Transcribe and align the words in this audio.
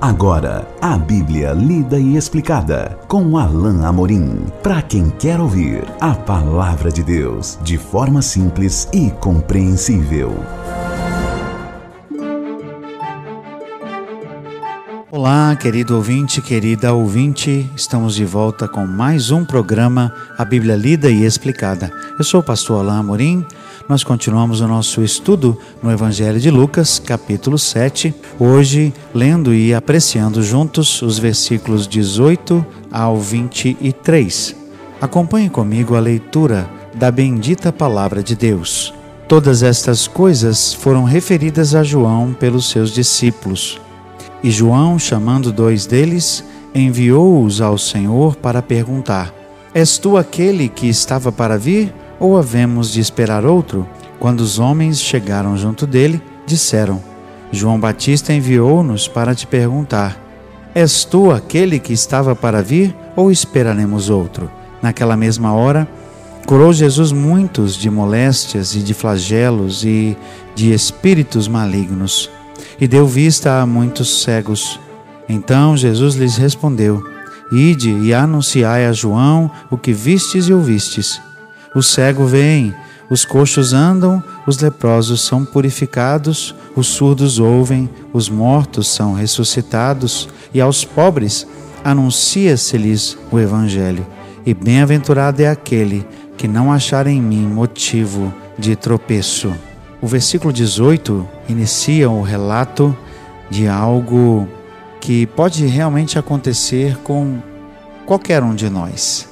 Agora, 0.00 0.64
a 0.80 0.96
Bíblia 0.96 1.52
lida 1.52 1.98
e 1.98 2.16
explicada 2.16 2.96
com 3.08 3.36
Alain 3.36 3.84
Amorim. 3.84 4.46
Para 4.62 4.80
quem 4.80 5.10
quer 5.10 5.40
ouvir 5.40 5.84
a 6.00 6.14
palavra 6.14 6.88
de 6.88 7.02
Deus 7.02 7.58
de 7.62 7.76
forma 7.76 8.22
simples 8.22 8.88
e 8.92 9.10
compreensível. 9.10 10.32
Olá, 15.18 15.56
querido 15.56 15.96
ouvinte, 15.96 16.40
querida 16.40 16.92
ouvinte, 16.94 17.68
estamos 17.74 18.14
de 18.14 18.24
volta 18.24 18.68
com 18.68 18.86
mais 18.86 19.32
um 19.32 19.44
programa 19.44 20.14
A 20.38 20.44
Bíblia 20.44 20.76
Lida 20.76 21.10
e 21.10 21.24
Explicada. 21.24 21.90
Eu 22.16 22.24
sou 22.24 22.38
o 22.38 22.42
pastor 22.42 22.78
Alain 22.78 23.00
Amorim 23.00 23.44
nós 23.88 24.04
continuamos 24.04 24.60
o 24.60 24.68
nosso 24.68 25.02
estudo 25.02 25.58
no 25.82 25.90
Evangelho 25.90 26.38
de 26.38 26.52
Lucas, 26.52 27.00
capítulo 27.00 27.58
7, 27.58 28.14
hoje 28.38 28.94
lendo 29.12 29.52
e 29.52 29.74
apreciando 29.74 30.40
juntos 30.40 31.02
os 31.02 31.18
versículos 31.18 31.88
18 31.88 32.64
ao 32.88 33.18
23. 33.18 34.54
Acompanhe 35.00 35.50
comigo 35.50 35.96
a 35.96 36.00
leitura 36.00 36.70
da 36.94 37.10
bendita 37.10 37.72
palavra 37.72 38.22
de 38.22 38.36
Deus. 38.36 38.94
Todas 39.26 39.64
estas 39.64 40.06
coisas 40.06 40.72
foram 40.72 41.02
referidas 41.02 41.74
a 41.74 41.82
João 41.82 42.32
pelos 42.32 42.70
seus 42.70 42.92
discípulos. 42.92 43.80
E 44.42 44.50
João, 44.50 44.98
chamando 44.98 45.52
dois 45.52 45.86
deles, 45.86 46.44
enviou-os 46.74 47.60
ao 47.60 47.76
Senhor 47.76 48.36
para 48.36 48.62
perguntar: 48.62 49.34
És 49.74 49.98
tu 49.98 50.16
aquele 50.16 50.68
que 50.68 50.88
estava 50.88 51.32
para 51.32 51.58
vir? 51.58 51.92
ou 52.20 52.36
havemos 52.36 52.90
de 52.90 53.00
esperar 53.00 53.44
outro? 53.44 53.86
Quando 54.18 54.40
os 54.40 54.58
homens 54.58 55.00
chegaram 55.00 55.56
junto 55.56 55.86
dele, 55.86 56.20
disseram: 56.46 57.02
João 57.52 57.78
Batista 57.78 58.32
enviou-nos 58.32 59.06
para 59.06 59.34
te 59.34 59.46
perguntar: 59.46 60.20
És 60.74 61.04
tu 61.04 61.30
aquele 61.30 61.78
que 61.78 61.92
estava 61.92 62.34
para 62.34 62.62
vir 62.62 62.94
ou 63.16 63.30
esperaremos 63.30 64.10
outro? 64.10 64.50
Naquela 64.82 65.16
mesma 65.16 65.52
hora, 65.52 65.88
curou 66.46 66.72
Jesus 66.72 67.12
muitos 67.12 67.76
de 67.76 67.90
moléstias 67.90 68.74
e 68.74 68.80
de 68.80 68.94
flagelos 68.94 69.84
e 69.84 70.16
de 70.54 70.72
espíritos 70.72 71.46
malignos, 71.46 72.30
e 72.80 72.86
deu 72.86 73.06
vista 73.06 73.60
a 73.60 73.66
muitos 73.66 74.22
cegos. 74.22 74.78
Então 75.28 75.76
Jesus 75.76 76.14
lhes 76.14 76.36
respondeu: 76.36 77.02
Ide 77.52 77.90
e 77.90 78.12
anunciai 78.14 78.86
a 78.86 78.92
João 78.92 79.50
o 79.70 79.76
que 79.76 79.92
vistes 79.92 80.48
e 80.48 80.52
ouvistes 80.52 81.20
o 81.74 81.82
cego 81.82 82.24
vem, 82.24 82.74
os 83.10 83.24
coxos 83.24 83.72
andam, 83.72 84.22
os 84.46 84.58
leprosos 84.58 85.20
são 85.20 85.44
purificados, 85.44 86.54
os 86.74 86.86
surdos 86.88 87.38
ouvem, 87.38 87.88
os 88.12 88.28
mortos 88.28 88.88
são 88.88 89.12
ressuscitados, 89.12 90.28
e 90.52 90.60
aos 90.60 90.84
pobres 90.84 91.46
anuncia-se-lhes 91.84 93.18
o 93.30 93.38
Evangelho. 93.38 94.06
E 94.46 94.54
bem-aventurado 94.54 95.42
é 95.42 95.48
aquele 95.48 96.06
que 96.36 96.48
não 96.48 96.72
achar 96.72 97.06
em 97.06 97.20
mim 97.20 97.46
motivo 97.46 98.32
de 98.58 98.74
tropeço. 98.74 99.52
O 100.00 100.06
versículo 100.06 100.52
18 100.52 101.28
inicia 101.48 102.10
o 102.10 102.22
relato 102.22 102.96
de 103.50 103.66
algo 103.66 104.48
que 105.00 105.26
pode 105.26 105.66
realmente 105.66 106.18
acontecer 106.18 106.96
com 106.98 107.38
qualquer 108.04 108.42
um 108.42 108.54
de 108.54 108.68
nós. 108.68 109.28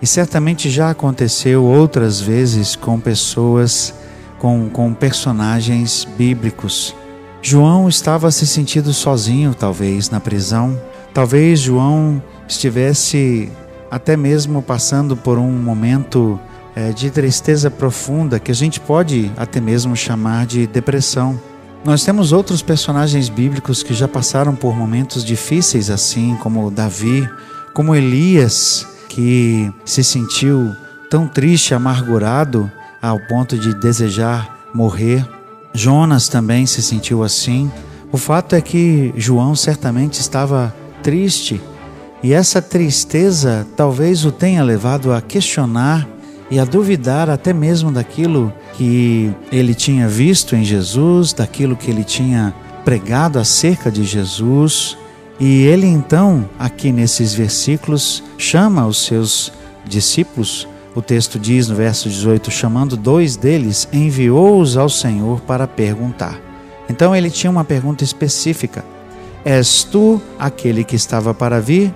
E 0.00 0.06
certamente 0.06 0.68
já 0.70 0.90
aconteceu 0.90 1.64
outras 1.64 2.20
vezes 2.20 2.76
com 2.76 3.00
pessoas, 3.00 3.94
com, 4.38 4.68
com 4.68 4.92
personagens 4.92 6.06
bíblicos. 6.16 6.94
João 7.40 7.88
estava 7.88 8.30
se 8.30 8.46
sentindo 8.46 8.92
sozinho, 8.92 9.54
talvez, 9.54 10.10
na 10.10 10.20
prisão. 10.20 10.80
Talvez 11.14 11.60
João 11.60 12.22
estivesse 12.48 13.50
até 13.90 14.16
mesmo 14.16 14.60
passando 14.60 15.16
por 15.16 15.38
um 15.38 15.50
momento 15.50 16.38
é, 16.74 16.92
de 16.92 17.10
tristeza 17.10 17.70
profunda, 17.70 18.38
que 18.38 18.50
a 18.50 18.54
gente 18.54 18.78
pode 18.80 19.30
até 19.36 19.60
mesmo 19.60 19.96
chamar 19.96 20.44
de 20.44 20.66
depressão. 20.66 21.40
Nós 21.84 22.04
temos 22.04 22.32
outros 22.32 22.62
personagens 22.62 23.28
bíblicos 23.28 23.82
que 23.82 23.94
já 23.94 24.08
passaram 24.08 24.54
por 24.54 24.76
momentos 24.76 25.24
difíceis 25.24 25.88
assim, 25.88 26.36
como 26.42 26.70
Davi, 26.70 27.28
como 27.72 27.94
Elias, 27.94 28.86
que 29.08 29.72
se 29.84 30.02
sentiu 30.02 30.74
tão 31.10 31.28
triste, 31.28 31.74
amargurado, 31.74 32.70
ao 33.00 33.20
ponto 33.20 33.56
de 33.56 33.74
desejar 33.74 34.68
morrer. 34.74 35.26
Jonas 35.72 36.28
também 36.28 36.66
se 36.66 36.82
sentiu 36.82 37.22
assim. 37.22 37.70
O 38.10 38.16
fato 38.16 38.54
é 38.54 38.60
que 38.60 39.12
João 39.16 39.54
certamente 39.54 40.20
estava 40.20 40.74
triste 41.02 41.60
e 42.22 42.32
essa 42.32 42.60
tristeza 42.60 43.66
talvez 43.76 44.24
o 44.24 44.32
tenha 44.32 44.62
levado 44.64 45.12
a 45.12 45.20
questionar 45.20 46.08
e 46.50 46.58
a 46.58 46.64
duvidar 46.64 47.28
até 47.28 47.52
mesmo 47.52 47.90
daquilo 47.90 48.52
que 48.74 49.32
ele 49.50 49.74
tinha 49.74 50.08
visto 50.08 50.54
em 50.54 50.64
Jesus, 50.64 51.32
daquilo 51.32 51.76
que 51.76 51.90
ele 51.90 52.04
tinha 52.04 52.54
pregado 52.84 53.38
acerca 53.38 53.90
de 53.90 54.04
Jesus. 54.04 54.96
E 55.40 55.64
ele 55.64 55.86
então, 55.86 56.48
aqui 56.58 56.92
nesses 56.92 57.34
versículos, 57.34 58.22
chama 58.38 58.86
os 58.86 59.04
seus 59.04 59.52
discípulos. 59.84 60.68
O 60.94 61.02
texto 61.02 61.38
diz 61.38 61.68
no 61.68 61.74
verso 61.74 62.08
18: 62.08 62.50
chamando 62.50 62.96
dois 62.96 63.36
deles, 63.36 63.88
enviou-os 63.92 64.76
ao 64.76 64.88
Senhor 64.88 65.40
para 65.40 65.66
perguntar. 65.66 66.40
Então 66.88 67.14
ele 67.14 67.28
tinha 67.28 67.50
uma 67.50 67.64
pergunta 67.64 68.04
específica: 68.04 68.84
És 69.44 69.82
tu 69.82 70.22
aquele 70.38 70.84
que 70.84 70.96
estava 70.96 71.34
para 71.34 71.60
vir, 71.60 71.92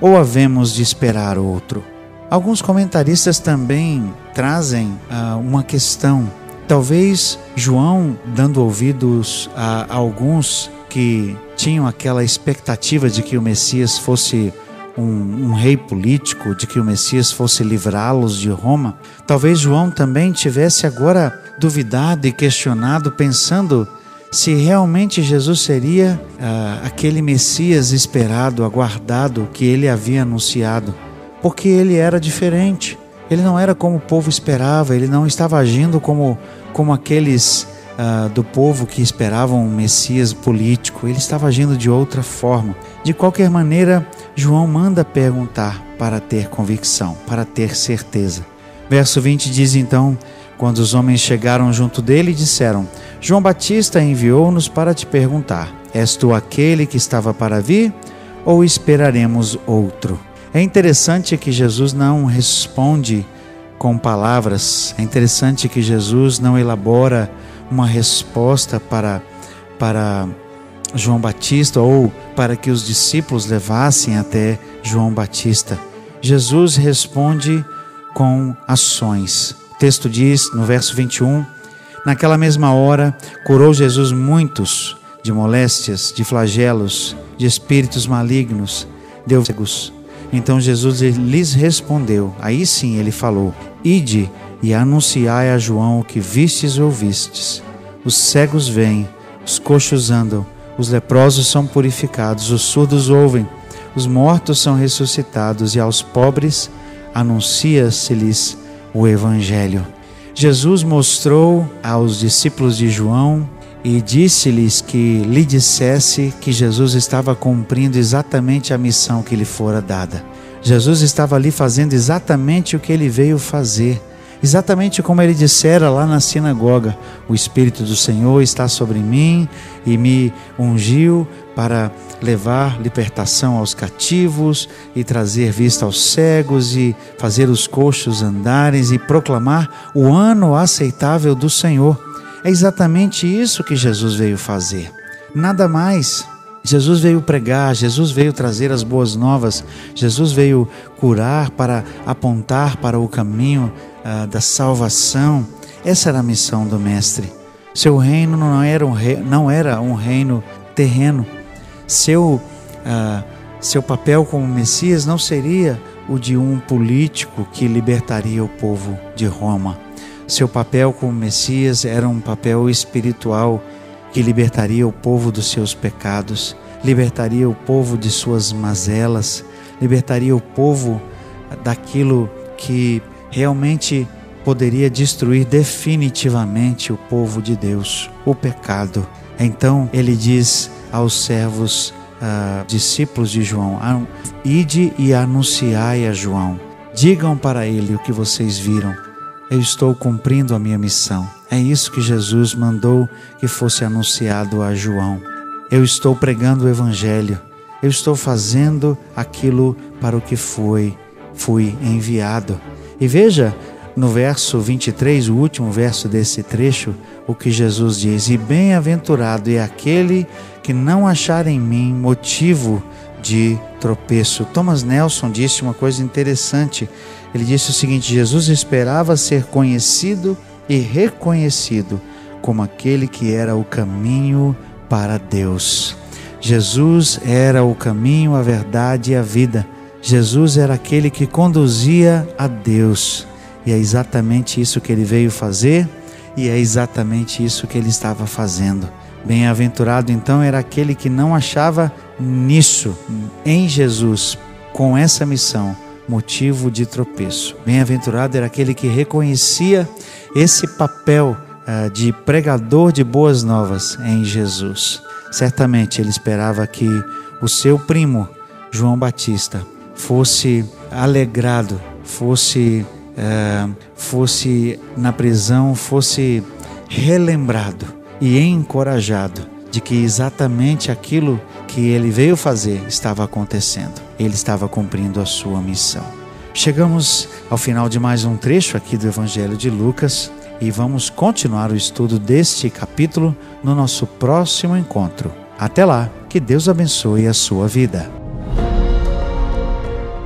ou 0.00 0.16
havemos 0.16 0.74
de 0.74 0.82
esperar 0.82 1.38
outro? 1.38 1.93
Alguns 2.34 2.60
comentaristas 2.60 3.38
também 3.38 4.12
trazem 4.34 4.98
ah, 5.08 5.36
uma 5.36 5.62
questão. 5.62 6.28
Talvez 6.66 7.38
João, 7.54 8.18
dando 8.34 8.60
ouvidos 8.60 9.48
a 9.54 9.86
alguns 9.88 10.68
que 10.90 11.36
tinham 11.54 11.86
aquela 11.86 12.24
expectativa 12.24 13.08
de 13.08 13.22
que 13.22 13.38
o 13.38 13.42
Messias 13.42 13.96
fosse 13.96 14.52
um, 14.98 15.04
um 15.04 15.54
rei 15.54 15.76
político, 15.76 16.56
de 16.56 16.66
que 16.66 16.80
o 16.80 16.84
Messias 16.84 17.30
fosse 17.30 17.62
livrá-los 17.62 18.36
de 18.36 18.50
Roma, 18.50 18.98
talvez 19.28 19.60
João 19.60 19.88
também 19.88 20.32
tivesse 20.32 20.88
agora 20.88 21.40
duvidado 21.60 22.26
e 22.26 22.32
questionado, 22.32 23.12
pensando 23.12 23.86
se 24.32 24.54
realmente 24.54 25.22
Jesus 25.22 25.60
seria 25.60 26.20
uh, 26.40 26.84
aquele 26.84 27.22
Messias 27.22 27.92
esperado, 27.92 28.64
aguardado, 28.64 29.48
que 29.52 29.64
ele 29.64 29.88
havia 29.88 30.22
anunciado, 30.22 30.92
porque 31.44 31.68
ele 31.68 31.96
era 31.96 32.18
diferente. 32.18 32.98
Ele 33.30 33.42
não 33.42 33.58
era 33.58 33.74
como 33.74 33.98
o 33.98 34.00
povo 34.00 34.30
esperava, 34.30 34.96
ele 34.96 35.06
não 35.06 35.26
estava 35.26 35.58
agindo 35.58 36.00
como, 36.00 36.38
como 36.72 36.90
aqueles 36.90 37.66
uh, 37.98 38.30
do 38.30 38.42
povo 38.42 38.86
que 38.86 39.02
esperavam 39.02 39.62
um 39.62 39.68
Messias 39.68 40.32
político, 40.32 41.06
ele 41.06 41.18
estava 41.18 41.46
agindo 41.46 41.76
de 41.76 41.90
outra 41.90 42.22
forma. 42.22 42.74
De 43.02 43.12
qualquer 43.12 43.50
maneira, 43.50 44.08
João 44.34 44.66
manda 44.66 45.04
perguntar 45.04 45.84
para 45.98 46.18
ter 46.18 46.48
convicção, 46.48 47.14
para 47.26 47.44
ter 47.44 47.76
certeza. 47.76 48.46
Verso 48.88 49.20
20 49.20 49.50
diz 49.50 49.74
então: 49.74 50.16
Quando 50.56 50.78
os 50.78 50.94
homens 50.94 51.20
chegaram 51.20 51.70
junto 51.74 52.00
dele, 52.00 52.32
disseram: 52.32 52.88
João 53.20 53.42
Batista 53.42 54.02
enviou-nos 54.02 54.66
para 54.66 54.94
te 54.94 55.04
perguntar: 55.04 55.70
És 55.92 56.16
tu 56.16 56.32
aquele 56.32 56.86
que 56.86 56.96
estava 56.96 57.34
para 57.34 57.60
vir 57.60 57.92
ou 58.46 58.64
esperaremos 58.64 59.58
outro? 59.66 60.18
É 60.54 60.62
interessante 60.62 61.36
que 61.36 61.50
Jesus 61.50 61.92
não 61.92 62.26
responde 62.26 63.26
com 63.76 63.98
palavras, 63.98 64.94
é 64.96 65.02
interessante 65.02 65.68
que 65.68 65.82
Jesus 65.82 66.38
não 66.38 66.56
elabora 66.56 67.28
uma 67.68 67.88
resposta 67.88 68.78
para, 68.78 69.20
para 69.80 70.28
João 70.94 71.18
Batista 71.18 71.80
ou 71.80 72.08
para 72.36 72.54
que 72.54 72.70
os 72.70 72.86
discípulos 72.86 73.46
levassem 73.46 74.16
até 74.16 74.56
João 74.80 75.12
Batista. 75.12 75.76
Jesus 76.22 76.76
responde 76.76 77.64
com 78.14 78.54
ações. 78.68 79.56
O 79.72 79.78
texto 79.80 80.08
diz 80.08 80.54
no 80.54 80.64
verso 80.64 80.94
21: 80.94 81.44
Naquela 82.06 82.38
mesma 82.38 82.72
hora 82.72 83.12
curou 83.44 83.74
Jesus 83.74 84.12
muitos 84.12 84.96
de 85.20 85.32
moléstias, 85.32 86.12
de 86.14 86.22
flagelos, 86.22 87.16
de 87.36 87.44
espíritos 87.44 88.06
malignos, 88.06 88.86
deu 89.26 89.44
cegos. 89.44 89.93
Então 90.34 90.60
Jesus 90.60 91.00
lhes 91.00 91.54
respondeu, 91.54 92.34
aí 92.40 92.66
sim 92.66 92.96
ele 92.96 93.12
falou: 93.12 93.54
Ide 93.84 94.28
e 94.60 94.74
anunciai 94.74 95.52
a 95.52 95.58
João 95.58 96.00
o 96.00 96.04
que 96.04 96.18
vistes 96.18 96.76
ou 96.76 96.86
ouvistes. 96.86 97.62
Os 98.04 98.16
cegos 98.16 98.68
vêm, 98.68 99.08
os 99.46 99.60
coxos 99.60 100.10
andam, 100.10 100.44
os 100.76 100.88
leprosos 100.88 101.46
são 101.46 101.64
purificados, 101.64 102.50
os 102.50 102.62
surdos 102.62 103.08
ouvem, 103.08 103.46
os 103.94 104.08
mortos 104.08 104.60
são 104.60 104.74
ressuscitados 104.74 105.76
e 105.76 105.80
aos 105.80 106.02
pobres 106.02 106.68
anuncia-se-lhes 107.14 108.58
o 108.92 109.06
Evangelho. 109.06 109.86
Jesus 110.34 110.82
mostrou 110.82 111.64
aos 111.80 112.18
discípulos 112.18 112.76
de 112.76 112.90
João 112.90 113.48
e 113.84 114.00
disse-lhes 114.00 114.80
que 114.80 115.20
lhe 115.20 115.44
dissesse 115.44 116.32
que 116.40 116.50
Jesus 116.50 116.94
estava 116.94 117.36
cumprindo 117.36 117.98
exatamente 117.98 118.72
a 118.72 118.78
missão 118.78 119.22
que 119.22 119.36
lhe 119.36 119.44
fora 119.44 119.82
dada. 119.82 120.24
Jesus 120.62 121.02
estava 121.02 121.36
ali 121.36 121.50
fazendo 121.50 121.92
exatamente 121.92 122.74
o 122.74 122.80
que 122.80 122.90
ele 122.90 123.10
veio 123.10 123.38
fazer, 123.38 124.00
exatamente 124.42 125.02
como 125.02 125.20
ele 125.20 125.34
dissera 125.34 125.90
lá 125.90 126.06
na 126.06 126.18
sinagoga: 126.18 126.96
O 127.28 127.34
Espírito 127.34 127.82
do 127.82 127.94
Senhor 127.94 128.40
está 128.40 128.66
sobre 128.66 128.98
mim 128.98 129.46
e 129.84 129.98
me 129.98 130.32
ungiu 130.58 131.28
para 131.54 131.92
levar 132.22 132.80
libertação 132.80 133.58
aos 133.58 133.74
cativos 133.74 134.66
e 134.96 135.04
trazer 135.04 135.52
vista 135.52 135.84
aos 135.84 136.12
cegos 136.12 136.74
e 136.74 136.96
fazer 137.18 137.50
os 137.50 137.66
coxos 137.66 138.22
andarem 138.22 138.82
e 138.94 138.98
proclamar 138.98 139.92
o 139.94 140.10
ano 140.10 140.54
aceitável 140.54 141.34
do 141.34 141.50
Senhor. 141.50 142.03
É 142.44 142.50
exatamente 142.50 143.26
isso 143.26 143.64
que 143.64 143.74
Jesus 143.74 144.16
veio 144.16 144.36
fazer. 144.36 144.92
Nada 145.34 145.66
mais. 145.66 146.28
Jesus 146.62 147.00
veio 147.00 147.22
pregar, 147.22 147.74
Jesus 147.74 148.10
veio 148.10 148.32
trazer 148.32 148.70
as 148.70 148.82
boas 148.82 149.14
novas, 149.14 149.62
Jesus 149.94 150.32
veio 150.32 150.66
curar 150.98 151.50
para 151.50 151.84
apontar 152.06 152.78
para 152.78 152.98
o 152.98 153.06
caminho 153.06 153.70
uh, 154.00 154.26
da 154.26 154.40
salvação. 154.40 155.46
Essa 155.84 156.08
era 156.08 156.20
a 156.20 156.22
missão 156.22 156.66
do 156.66 156.78
Mestre. 156.78 157.30
Seu 157.74 157.98
reino 157.98 158.36
não 158.36 158.62
era 158.62 158.86
um, 158.86 158.92
rei, 158.92 159.16
não 159.16 159.50
era 159.50 159.80
um 159.80 159.94
reino 159.94 160.42
terreno. 160.74 161.26
Seu, 161.86 162.40
uh, 162.40 163.24
seu 163.60 163.82
papel 163.82 164.24
como 164.24 164.46
Messias 164.46 165.04
não 165.04 165.18
seria 165.18 165.78
o 166.08 166.18
de 166.18 166.36
um 166.36 166.58
político 166.58 167.46
que 167.52 167.66
libertaria 167.66 168.42
o 168.42 168.48
povo 168.48 168.98
de 169.14 169.26
Roma. 169.26 169.78
Seu 170.26 170.48
papel 170.48 170.92
como 170.92 171.12
Messias 171.12 171.84
era 171.84 172.08
um 172.08 172.20
papel 172.20 172.70
espiritual 172.70 173.62
que 174.12 174.22
libertaria 174.22 174.86
o 174.86 174.92
povo 174.92 175.30
dos 175.30 175.50
seus 175.50 175.74
pecados, 175.74 176.56
libertaria 176.82 177.48
o 177.48 177.54
povo 177.54 177.98
de 177.98 178.10
suas 178.10 178.52
mazelas, 178.52 179.44
libertaria 179.80 180.34
o 180.34 180.40
povo 180.40 181.00
daquilo 181.62 182.30
que 182.56 183.02
realmente 183.30 184.08
poderia 184.44 184.88
destruir 184.88 185.44
definitivamente 185.44 186.92
o 186.92 186.96
povo 186.96 187.42
de 187.42 187.56
Deus, 187.56 188.10
o 188.24 188.34
pecado. 188.34 189.06
Então 189.38 189.90
ele 189.92 190.16
diz 190.16 190.70
aos 190.92 191.24
servos, 191.24 191.92
uh, 192.22 192.64
discípulos 192.66 193.30
de 193.30 193.42
João: 193.42 193.78
Ide 194.44 194.92
e 194.98 195.12
anunciai 195.12 196.06
a 196.06 196.12
João. 196.12 196.58
Digam 196.94 197.36
para 197.36 197.66
ele 197.66 197.94
o 197.94 197.98
que 197.98 198.12
vocês 198.12 198.56
viram 198.56 199.03
eu 199.54 199.60
estou 199.60 199.94
cumprindo 199.94 200.52
a 200.52 200.58
minha 200.58 200.76
missão. 200.76 201.28
É 201.48 201.56
isso 201.56 201.92
que 201.92 202.00
Jesus 202.00 202.56
mandou 202.56 203.08
que 203.38 203.46
fosse 203.46 203.84
anunciado 203.84 204.60
a 204.60 204.74
João. 204.74 205.20
Eu 205.70 205.84
estou 205.84 206.16
pregando 206.16 206.64
o 206.64 206.68
Evangelho. 206.68 207.40
Eu 207.80 207.88
estou 207.88 208.16
fazendo 208.16 208.98
aquilo 209.14 209.76
para 210.00 210.16
o 210.16 210.20
que 210.20 210.34
foi, 210.34 210.98
fui 211.34 211.72
enviado. 211.80 212.60
E 213.00 213.06
veja 213.06 213.54
no 213.94 214.08
verso 214.08 214.58
23, 214.58 215.28
o 215.28 215.36
último 215.36 215.70
verso 215.70 216.08
desse 216.08 216.42
trecho, 216.42 216.92
o 217.24 217.32
que 217.32 217.52
Jesus 217.52 218.00
diz: 218.00 218.28
E 218.28 218.36
bem-aventurado 218.36 219.48
é 219.50 219.62
aquele 219.62 220.26
que 220.64 220.72
não 220.72 221.06
achar 221.06 221.46
em 221.46 221.60
mim 221.60 221.94
motivo 221.94 222.82
de 223.24 223.58
tropeço. 223.80 224.44
Thomas 224.44 224.82
Nelson 224.82 225.30
disse 225.30 225.62
uma 225.62 225.72
coisa 225.72 226.02
interessante. 226.02 226.88
Ele 227.34 227.44
disse 227.44 227.70
o 227.70 227.72
seguinte: 227.72 228.12
Jesus 228.12 228.48
esperava 228.48 229.16
ser 229.16 229.44
conhecido 229.44 230.36
e 230.68 230.76
reconhecido 230.76 232.00
como 232.42 232.62
aquele 232.62 233.08
que 233.08 233.32
era 233.32 233.56
o 233.56 233.64
caminho 233.64 234.54
para 234.88 235.18
Deus. 235.18 235.96
Jesus 236.38 237.18
era 237.24 237.64
o 237.64 237.74
caminho, 237.74 238.34
a 238.34 238.42
verdade 238.42 239.12
e 239.12 239.16
a 239.16 239.22
vida. 239.22 239.66
Jesus 240.02 240.58
era 240.58 240.74
aquele 240.74 241.08
que 241.08 241.26
conduzia 241.26 242.28
a 242.36 242.46
Deus. 242.46 243.26
E 243.64 243.72
é 243.72 243.78
exatamente 243.78 244.60
isso 244.60 244.78
que 244.82 244.92
ele 244.92 245.04
veio 245.04 245.30
fazer 245.30 245.88
e 246.36 246.50
é 246.50 246.58
exatamente 246.58 247.42
isso 247.42 247.66
que 247.66 247.78
ele 247.78 247.88
estava 247.88 248.26
fazendo. 248.26 248.86
Bem-aventurado 249.24 250.12
então 250.12 250.42
era 250.42 250.58
aquele 250.58 250.94
que 250.94 251.08
não 251.08 251.34
achava 251.34 251.90
nisso, 252.20 252.96
em 253.44 253.68
Jesus, 253.68 254.38
com 254.72 254.96
essa 254.96 255.24
missão, 255.24 255.74
motivo 256.06 256.70
de 256.70 256.84
tropeço. 256.84 257.56
Bem-aventurado 257.64 258.36
era 258.36 258.46
aquele 258.46 258.74
que 258.74 258.86
reconhecia 258.86 259.88
esse 260.36 260.66
papel 260.76 261.36
uh, 261.66 261.90
de 261.90 262.12
pregador 262.12 262.92
de 262.92 263.02
boas 263.02 263.42
novas 263.42 263.98
em 264.04 264.22
Jesus. 264.24 265.00
Certamente 265.30 266.02
ele 266.02 266.10
esperava 266.10 266.66
que 266.66 266.88
o 267.40 267.48
seu 267.48 267.78
primo, 267.78 268.28
João 268.70 268.98
Batista, 268.98 269.66
fosse 269.94 270.64
alegrado, 270.90 271.80
fosse, 272.04 272.84
uh, 273.16 273.74
fosse 273.94 274.78
na 274.98 275.12
prisão, 275.12 275.74
fosse 275.74 276.42
relembrado 276.90 278.03
e 278.20 278.38
encorajado 278.38 279.54
de 279.70 279.80
que 279.80 280.04
exatamente 280.04 280.90
aquilo 280.90 281.40
que 281.66 281.88
ele 281.88 282.10
veio 282.10 282.36
fazer 282.36 282.80
estava 282.86 283.24
acontecendo. 283.24 284.00
Ele 284.18 284.34
estava 284.34 284.68
cumprindo 284.68 285.20
a 285.20 285.26
sua 285.26 285.60
missão. 285.60 286.04
Chegamos 286.52 287.28
ao 287.50 287.58
final 287.58 287.88
de 287.88 287.98
mais 287.98 288.24
um 288.24 288.36
trecho 288.36 288.76
aqui 288.76 288.96
do 288.96 289.08
Evangelho 289.08 289.56
de 289.56 289.68
Lucas 289.68 290.30
e 290.60 290.70
vamos 290.70 291.10
continuar 291.10 291.72
o 291.72 291.76
estudo 291.76 292.18
deste 292.18 292.70
capítulo 292.70 293.36
no 293.64 293.74
nosso 293.74 294.06
próximo 294.06 294.76
encontro. 294.76 295.32
Até 295.58 295.84
lá, 295.84 296.08
que 296.28 296.38
Deus 296.38 296.68
abençoe 296.68 297.26
a 297.26 297.34
sua 297.34 297.66
vida. 297.66 298.23